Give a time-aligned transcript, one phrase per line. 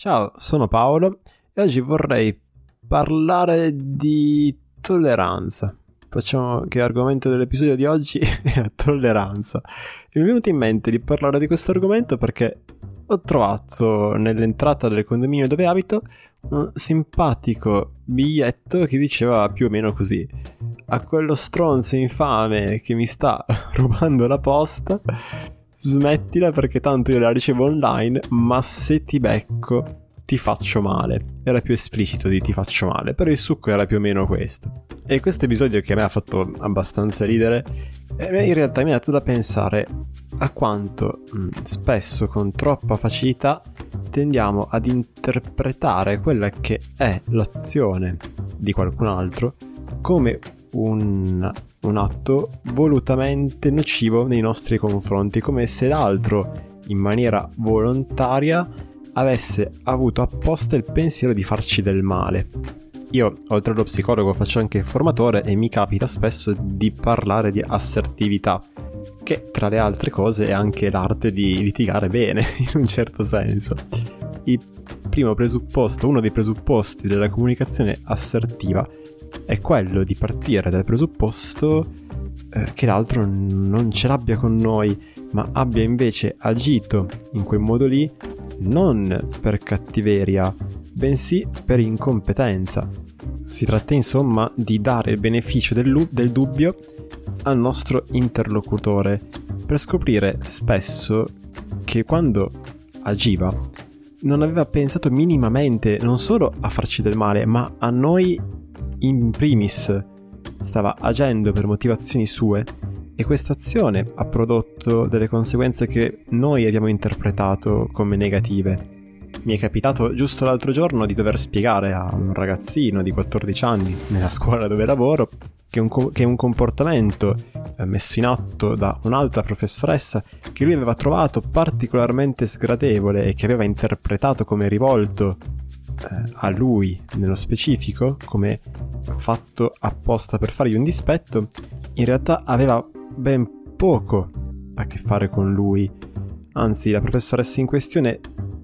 [0.00, 2.40] Ciao, sono Paolo e oggi vorrei
[2.86, 5.76] parlare di tolleranza.
[6.08, 9.60] Facciamo che l'argomento dell'episodio di oggi è la tolleranza.
[10.12, 12.60] Mi è venuto in mente di parlare di questo argomento perché
[13.06, 16.02] ho trovato nell'entrata del condominio dove abito
[16.50, 20.24] un simpatico biglietto che diceva più o meno così.
[20.90, 23.44] A quello stronzo infame che mi sta
[23.74, 25.00] rubando la posta,
[25.78, 31.38] smettila perché tanto io la ricevo online, ma se ti becco ti faccio male.
[31.42, 34.84] Era più esplicito di ti faccio male, però il succo era più o meno questo.
[35.06, 37.64] E questo episodio che a me ha fatto abbastanza ridere,
[38.16, 39.86] eh, in realtà mi ha dato da pensare
[40.38, 43.62] a quanto mm, spesso con troppa facilità
[44.10, 48.16] tendiamo ad interpretare quella che è l'azione
[48.56, 49.54] di qualcun altro
[50.02, 50.38] come
[50.80, 51.50] un
[51.80, 58.68] un atto volutamente nocivo nei nostri confronti, come se l'altro, in maniera volontaria,
[59.12, 62.48] avesse avuto apposta il pensiero di farci del male.
[63.12, 67.62] Io, oltre allo psicologo, faccio anche il formatore e mi capita spesso di parlare di
[67.66, 68.62] assertività,
[69.22, 73.74] che tra le altre cose è anche l'arte di litigare bene, in un certo senso.
[74.44, 74.60] Il
[75.08, 78.86] primo presupposto, uno dei presupposti della comunicazione assertiva
[79.48, 81.86] è quello di partire dal presupposto
[82.50, 84.94] eh, che l'altro non ce l'abbia con noi,
[85.30, 88.10] ma abbia invece agito in quel modo lì
[88.58, 90.54] non per cattiveria,
[90.92, 92.86] bensì per incompetenza.
[93.46, 96.76] Si tratta insomma di dare il beneficio del, del dubbio
[97.44, 99.18] al nostro interlocutore
[99.64, 101.26] per scoprire spesso
[101.84, 102.50] che quando
[103.00, 103.50] agiva
[104.20, 108.38] non aveva pensato minimamente non solo a farci del male, ma a noi
[109.00, 110.04] in primis
[110.60, 112.64] stava agendo per motivazioni sue
[113.14, 118.96] e questa azione ha prodotto delle conseguenze che noi abbiamo interpretato come negative.
[119.42, 123.96] Mi è capitato giusto l'altro giorno di dover spiegare a un ragazzino di 14 anni
[124.08, 125.28] nella scuola dove lavoro
[125.70, 127.34] che un, co- che un comportamento
[127.76, 130.22] eh, messo in atto da un'altra professoressa
[130.52, 135.36] che lui aveva trovato particolarmente sgradevole e che aveva interpretato come rivolto
[136.00, 138.60] eh, a lui nello specifico, come
[139.02, 141.48] fatto apposta per fargli un dispetto,
[141.94, 142.84] in realtà aveva
[143.16, 144.30] ben poco
[144.74, 145.90] a che fare con lui.
[146.52, 148.20] Anzi, la professoressa in questione,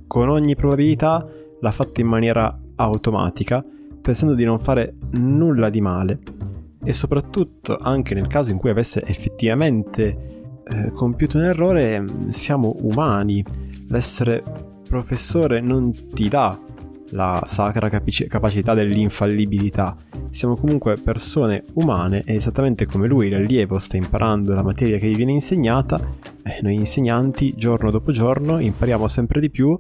[0.07, 1.27] con ogni probabilità,
[1.61, 3.65] l'ha fatto in maniera automatica,
[4.01, 6.19] pensando di non fare nulla di male.
[6.83, 13.45] E soprattutto, anche nel caso in cui avesse effettivamente eh, compiuto un errore, siamo umani.
[13.89, 14.43] L'essere
[14.87, 16.59] professore non ti dà
[17.15, 19.97] la sacra capic- capacità dell'infallibilità.
[20.31, 25.15] Siamo comunque persone umane e esattamente come lui, l'allievo, sta imparando la materia che gli
[25.15, 26.01] viene insegnata,
[26.43, 29.79] eh, noi insegnanti, giorno dopo giorno, impariamo sempre di più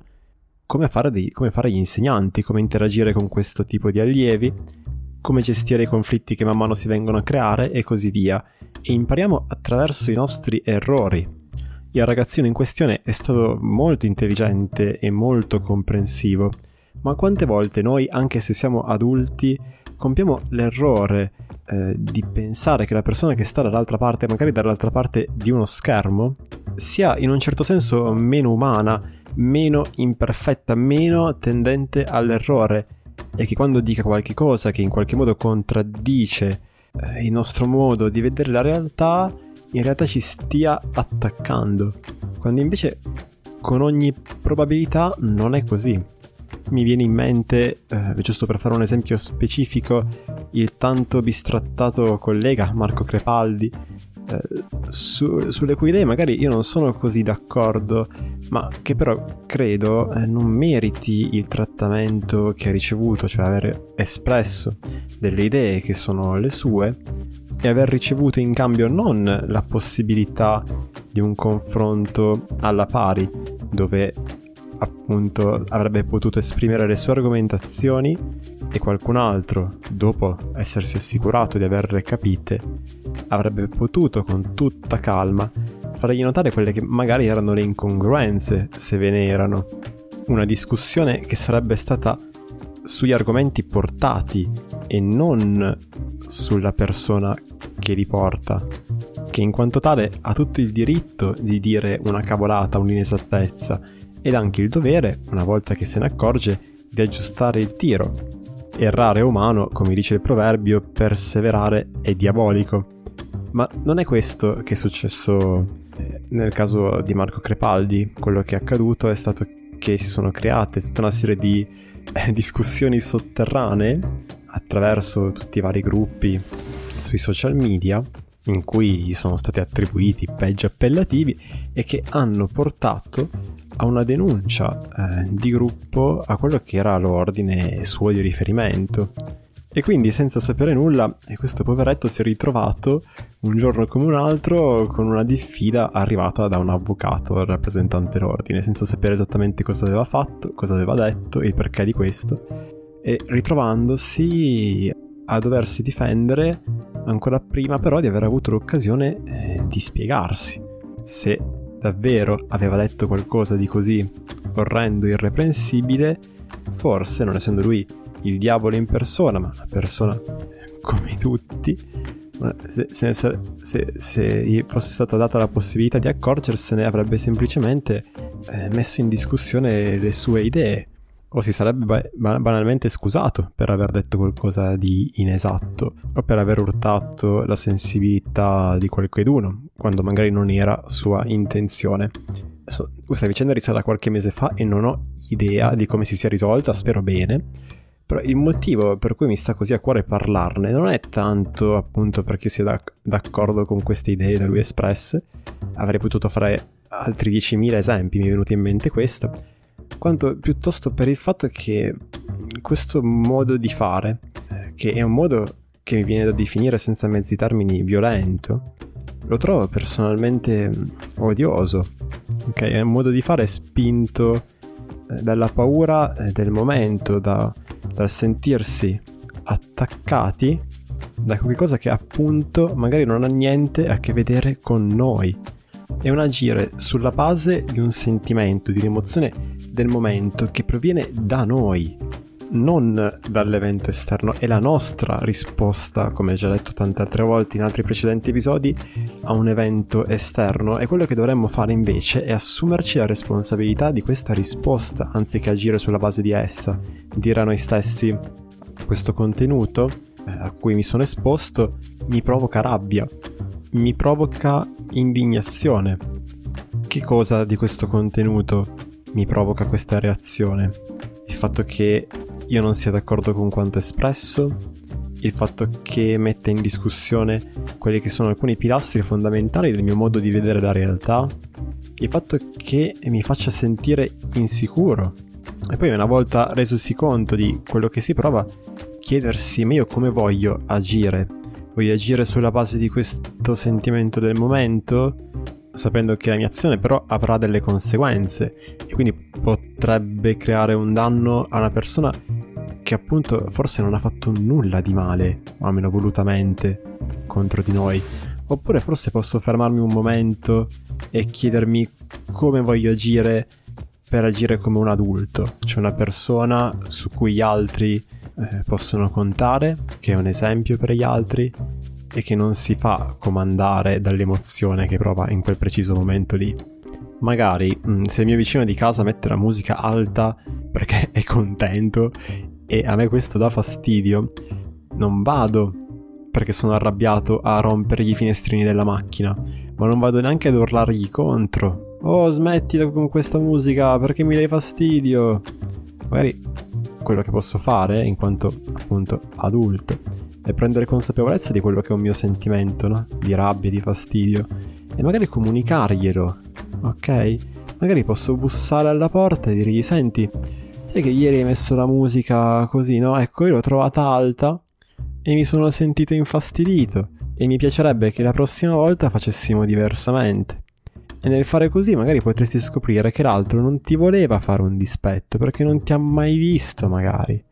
[0.65, 4.53] come fare, dei, come fare gli insegnanti, come interagire con questo tipo di allievi,
[5.21, 8.43] come gestire i conflitti che man mano si vengono a creare e così via.
[8.81, 11.43] E impariamo attraverso i nostri errori.
[11.91, 16.51] Il ragazzino in questione è stato molto intelligente e molto comprensivo
[17.05, 19.59] ma quante volte noi, anche se siamo adulti,
[19.95, 21.33] compiamo l'errore
[21.67, 25.67] eh, di pensare che la persona che sta dall'altra parte, magari dall'altra parte di uno
[25.67, 26.37] schermo,
[26.75, 29.01] sia in un certo senso meno umana,
[29.35, 32.87] meno imperfetta, meno tendente all'errore
[33.37, 36.61] e che quando dica qualche cosa che in qualche modo contraddice
[36.91, 39.31] eh, il nostro modo di vedere la realtà,
[39.73, 41.93] in realtà ci stia attaccando,
[42.39, 43.01] quando invece
[43.61, 46.13] con ogni probabilità non è così
[46.71, 50.07] mi viene in mente, eh, giusto per fare un esempio specifico,
[50.53, 53.71] il tanto bistrattato collega Marco Crepaldi,
[54.31, 54.41] eh,
[54.89, 58.09] su, sulle cui idee magari io non sono così d'accordo,
[58.51, 64.77] ma che però credo eh, non meriti il trattamento che ha ricevuto, cioè aver espresso
[65.19, 66.97] delle idee che sono le sue
[67.61, 70.63] e aver ricevuto in cambio non la possibilità
[71.11, 73.29] di un confronto alla pari,
[73.71, 74.13] dove
[74.79, 78.17] appunto avrebbe potuto esprimere le sue argomentazioni
[78.71, 82.61] e qualcun altro, dopo essersi assicurato di averle capite,
[83.29, 85.51] avrebbe potuto con tutta calma
[85.95, 89.69] fargli notare quelle che magari erano le incongruenze, se ve ne erano.
[90.27, 92.19] Una discussione che sarebbe stata
[92.83, 94.49] sugli argomenti portati
[94.87, 95.79] e non
[96.27, 97.37] sulla persona
[97.79, 98.65] che li porta,
[99.31, 103.81] che in quanto tale ha tutto il diritto di dire una cavolata, un'inesattezza
[104.27, 106.59] ed anche il dovere, una volta che se ne accorge,
[106.91, 108.11] di aggiustare il tiro.
[108.75, 113.03] Errare è umano, come dice il proverbio, perseverare è diabolico.
[113.51, 115.67] Ma non è questo che è successo
[115.99, 118.15] eh, nel caso di Marco Crepaldi.
[118.19, 119.47] Quello che è accaduto è stato
[119.79, 121.67] che si sono create tutta una serie di
[122.15, 124.01] eh, discussioni sotterranee
[124.47, 126.41] attraverso tutti i vari gruppi
[127.03, 128.03] sui social media
[128.45, 131.39] in cui sono stati attribuiti peggio appellativi
[131.75, 133.29] e che hanno portato
[133.77, 139.13] a una denuncia eh, di gruppo a quello che era l'ordine suo di riferimento.
[139.77, 143.03] E quindi senza sapere nulla, questo poveretto si è ritrovato
[143.41, 148.85] un giorno come un altro con una diffida arrivata da un avvocato rappresentante l'ordine, senza
[148.85, 152.47] sapere esattamente cosa aveva fatto, cosa aveva detto, il perché di questo,
[153.03, 154.93] e ritrovandosi
[155.27, 156.63] a doversi difendere
[157.07, 160.63] ancora prima però di aver avuto l'occasione eh, di spiegarsi
[161.03, 161.39] se
[161.85, 164.11] davvero aveva detto qualcosa di così
[164.55, 166.19] orrendo e irreprensibile,
[166.73, 167.87] forse non essendo lui
[168.23, 170.19] il diavolo in persona, ma una persona
[170.81, 171.77] come tutti,
[172.67, 178.03] se, se, se, se, fosse stata data la possibilità di accorgersene avrebbe semplicemente
[178.49, 180.89] eh, messo in discussione le sue idee
[181.37, 186.61] o si sarebbe ba- banalmente scusato per aver detto qualcosa di inesatto o per aver
[186.61, 192.11] urtato la sensibilità di qualcuno quando magari non era sua intenzione.
[192.63, 196.17] Adesso, questa vicenda risale a qualche mese fa e non ho idea di come si
[196.17, 197.45] sia risolta, spero bene.
[198.07, 202.23] Però il motivo per cui mi sta così a cuore parlarne non è tanto appunto
[202.23, 205.25] perché sia d'accordo con queste idee da lui espresse,
[205.75, 209.31] avrei potuto fare altri 10.000 esempi, mi è venuto in mente questo,
[209.99, 211.95] quanto piuttosto per il fatto che
[212.61, 215.47] questo modo di fare, eh, che è un modo
[215.83, 218.75] che mi viene da definire senza mezzi termini violento,
[219.27, 220.87] lo trovo personalmente mm,
[221.19, 221.87] odioso.
[222.49, 224.45] Ok, è un modo di fare spinto
[225.11, 227.53] eh, dalla paura eh, del momento, da,
[227.93, 229.01] dal sentirsi
[229.45, 230.59] attaccati
[231.15, 235.37] da qualcosa che appunto magari non ha niente a che vedere con noi.
[236.01, 239.44] È un agire sulla base di un sentimento, di un'emozione
[239.75, 241.97] del momento che proviene da noi,
[242.51, 247.83] non dall'evento esterno, è la nostra risposta, come già detto tante altre volte in altri
[247.83, 248.73] precedenti episodi,
[249.23, 250.79] a un evento esterno.
[250.79, 255.79] E quello che dovremmo fare invece è assumerci la responsabilità di questa risposta anziché agire
[255.79, 256.79] sulla base di essa,
[257.13, 258.17] dire a noi stessi
[258.87, 259.91] questo contenuto
[260.25, 263.05] eh, a cui mi sono esposto mi provoca rabbia,
[263.73, 265.99] mi provoca indignazione.
[266.87, 270.71] Che cosa di questo contenuto mi provoca questa reazione.
[271.27, 272.07] Il fatto che
[272.47, 274.73] io non sia d'accordo con quanto espresso,
[275.21, 277.43] il fatto che metta in discussione
[277.79, 281.27] quelli che sono alcuni pilastri fondamentali del mio modo di vedere la realtà,
[281.97, 285.15] il fatto che mi faccia sentire insicuro.
[285.71, 288.47] E poi una volta resosi conto di quello che si prova,
[289.01, 291.27] chiedersi ma io come voglio agire?
[291.75, 295.17] Voglio agire sulla base di questo sentimento del momento?
[295.75, 301.47] Sapendo che la mia azione però avrà delle conseguenze e quindi potrebbe creare un danno
[301.49, 302.13] a una persona
[302.83, 306.81] che appunto forse non ha fatto nulla di male, o almeno volutamente,
[307.27, 308.01] contro di noi.
[308.47, 310.69] Oppure forse posso fermarmi un momento
[311.11, 311.89] e chiedermi
[312.31, 313.47] come voglio agire
[314.07, 319.77] per agire come un adulto, cioè una persona su cui gli altri eh, possono contare,
[319.99, 321.53] che è un esempio per gli altri
[322.15, 326.55] e che non si fa comandare dall'emozione che prova in quel preciso momento lì.
[327.21, 330.37] Magari mm, se il mio vicino di casa mette la musica alta
[330.71, 332.11] perché è contento
[332.67, 334.33] e a me questo dà fastidio,
[334.95, 335.73] non vado
[336.31, 339.37] perché sono arrabbiato a rompergli i finestrini della macchina,
[339.77, 341.99] ma non vado neanche ad urlargli contro.
[342.03, 345.43] Oh, smettila con questa musica perché mi dai fastidio.
[346.09, 346.43] Magari
[347.03, 351.93] quello che posso fare in quanto appunto adulto e prendere consapevolezza di quello che è
[351.93, 353.07] un mio sentimento, no?
[353.19, 354.47] Di rabbia, di fastidio
[354.95, 356.39] e magari comunicarglielo,
[356.83, 357.37] ok?
[357.79, 360.29] Magari posso bussare alla porta e dirgli senti,
[360.85, 363.19] sai che ieri hai messo la musica così, no?
[363.19, 364.61] Ecco, io l'ho trovata alta
[365.23, 370.63] e mi sono sentito infastidito e mi piacerebbe che la prossima volta facessimo diversamente.
[371.21, 375.39] E nel fare così magari potresti scoprire che l'altro non ti voleva fare un dispetto
[375.39, 377.43] perché non ti ha mai visto magari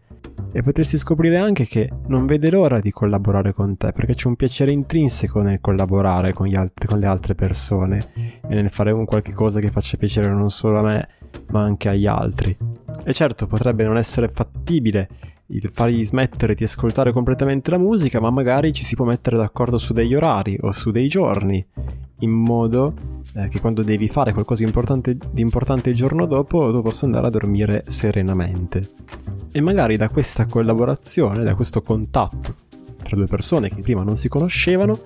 [0.52, 4.36] e potresti scoprire anche che non vede l'ora di collaborare con te perché c'è un
[4.36, 9.32] piacere intrinseco nel collaborare con, altri, con le altre persone e nel fare un qualche
[9.32, 11.08] cosa che faccia piacere non solo a me
[11.50, 12.56] ma anche agli altri.
[13.04, 15.08] E certo potrebbe non essere fattibile
[15.46, 19.78] il fargli smettere di ascoltare completamente la musica, ma magari ci si può mettere d'accordo
[19.78, 21.64] su degli orari o su dei giorni,
[22.20, 22.94] in modo
[23.34, 27.26] eh, che quando devi fare qualcosa importante, di importante il giorno dopo, tu possa andare
[27.26, 28.90] a dormire serenamente.
[29.54, 32.54] E magari da questa collaborazione, da questo contatto
[33.02, 34.98] tra due persone che prima non si conoscevano,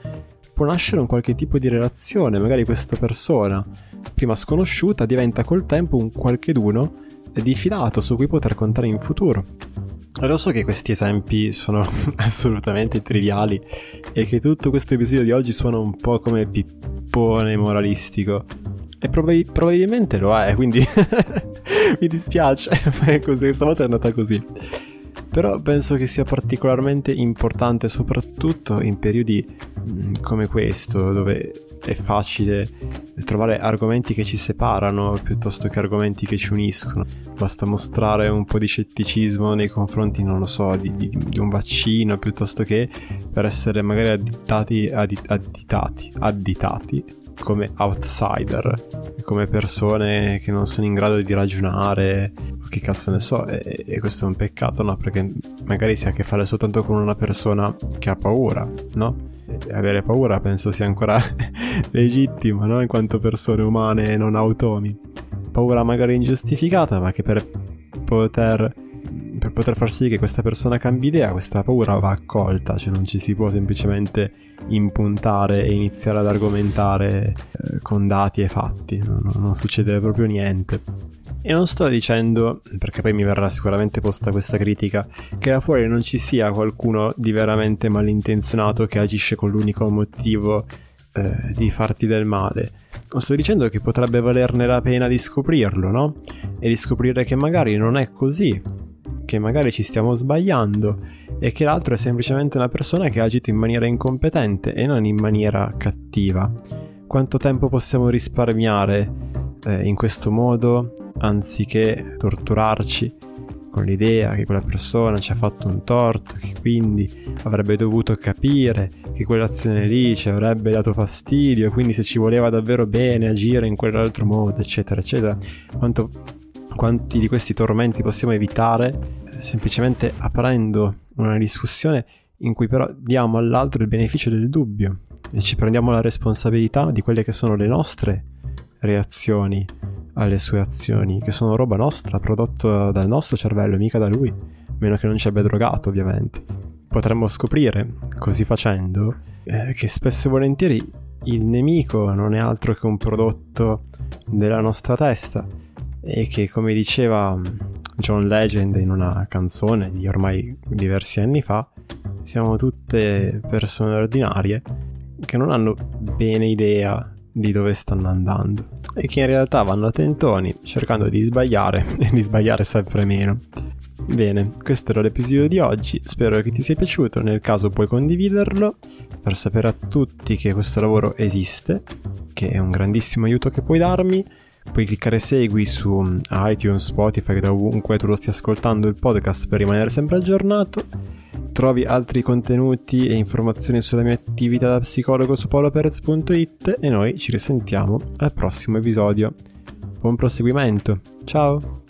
[0.55, 2.39] può nascere un qualche tipo di relazione.
[2.39, 3.67] Magari questa persona,
[4.15, 9.45] prima sconosciuta, diventa col tempo un qualcheduno diffidato su cui poter contare in futuro.
[10.21, 11.85] Lo so che questi esempi sono
[12.17, 13.61] assolutamente triviali
[14.13, 18.45] e che tutto questo episodio di oggi suona un po' come pippone moralistico.
[18.99, 20.83] E prob- probabilmente lo è, quindi
[22.01, 22.71] mi dispiace,
[23.05, 24.43] ma così, questa volta è andata così.
[25.29, 32.69] Però penso che sia particolarmente importante soprattutto in periodi mm, come questo, dove è facile
[33.25, 37.05] trovare argomenti che ci separano piuttosto che argomenti che ci uniscono.
[37.37, 41.49] Basta mostrare un po' di scetticismo nei confronti, non lo so, di, di, di un
[41.49, 42.89] vaccino piuttosto che
[43.31, 51.21] per essere magari additati, additati, additati come outsider, come persone che non sono in grado
[51.21, 52.33] di ragionare,
[52.69, 54.97] che cazzo ne so, e, e, questo è un peccato, no?
[54.97, 55.33] Perché
[55.65, 59.35] magari si ha a che fare soltanto con una persona che ha paura, no?
[59.73, 61.21] avere paura penso sia ancora
[61.91, 62.81] legittimo, no?
[62.81, 64.97] In quanto persone umane non automi.
[65.51, 67.45] Paura magari ingiustificata, ma che per
[68.05, 68.73] poter,
[69.47, 73.05] per poter far sì che questa persona cambi idea, questa paura va accolta, cioè non
[73.05, 74.33] ci si può semplicemente
[74.69, 80.81] impuntare e iniziare ad argomentare eh, con dati e fatti, non, non succede proprio niente.
[81.43, 85.07] E non sto dicendo, perché poi mi verrà sicuramente posta questa critica,
[85.39, 90.67] che da fuori non ci sia qualcuno di veramente malintenzionato che agisce con l'unico motivo
[91.13, 92.73] eh, di farti del male.
[93.17, 96.17] Sto dicendo che potrebbe valerne la pena di scoprirlo, no?
[96.59, 98.61] E di scoprire che magari non è così,
[99.27, 100.99] che magari ci stiamo sbagliando
[101.39, 105.05] e che l'altro è semplicemente una persona che ha agito in maniera incompetente e non
[105.05, 106.51] in maniera cattiva.
[107.07, 109.13] Quanto tempo possiamo risparmiare
[109.67, 113.35] eh, in questo modo anziché torturarci
[113.77, 118.91] con l'idea che quella persona ci ha fatto un torto, che quindi avrebbe dovuto capire
[119.13, 123.77] che quell'azione lì ci avrebbe dato fastidio, quindi se ci voleva davvero bene agire in
[123.77, 125.37] quell'altro modo, eccetera, eccetera.
[125.77, 126.11] Quanto,
[126.77, 132.05] quanti di questi tormenti possiamo evitare semplicemente aprendo una discussione
[132.39, 137.01] in cui però diamo all'altro il beneficio del dubbio e ci prendiamo la responsabilità di
[137.01, 138.25] quelle che sono le nostre
[138.81, 139.65] reazioni
[140.15, 144.33] alle sue azioni, che sono roba nostra, prodotto dal nostro cervello, mica da lui,
[144.79, 146.43] meno che non ci abbia drogato ovviamente.
[146.89, 150.93] Potremmo scoprire, così facendo, eh, che spesso e volentieri
[151.25, 153.83] il nemico non è altro che un prodotto
[154.27, 155.45] della nostra testa
[156.07, 157.39] e che, come diceva
[157.97, 161.69] John Legend in una canzone di ormai diversi anni fa,
[162.23, 164.63] siamo tutte persone ordinarie
[165.25, 169.91] che non hanno bene idea di dove stanno andando e che in realtà vanno a
[169.91, 173.41] tentoni cercando di sbagliare e di sbagliare sempre meno.
[174.07, 178.77] Bene, questo era l'episodio di oggi, spero che ti sia piaciuto, nel caso puoi condividerlo,
[179.21, 181.83] far sapere a tutti che questo lavoro esiste,
[182.33, 184.25] che è un grandissimo aiuto che puoi darmi,
[184.71, 189.59] puoi cliccare segui su iTunes, Spotify, da ovunque tu lo stia ascoltando il podcast per
[189.59, 191.15] rimanere sempre aggiornato
[191.57, 197.31] Trovi altri contenuti e informazioni sulla mia attività da psicologo su paoloperez.it e noi ci
[197.31, 199.33] risentiamo al prossimo episodio.
[199.99, 201.86] Buon proseguimento, ciao!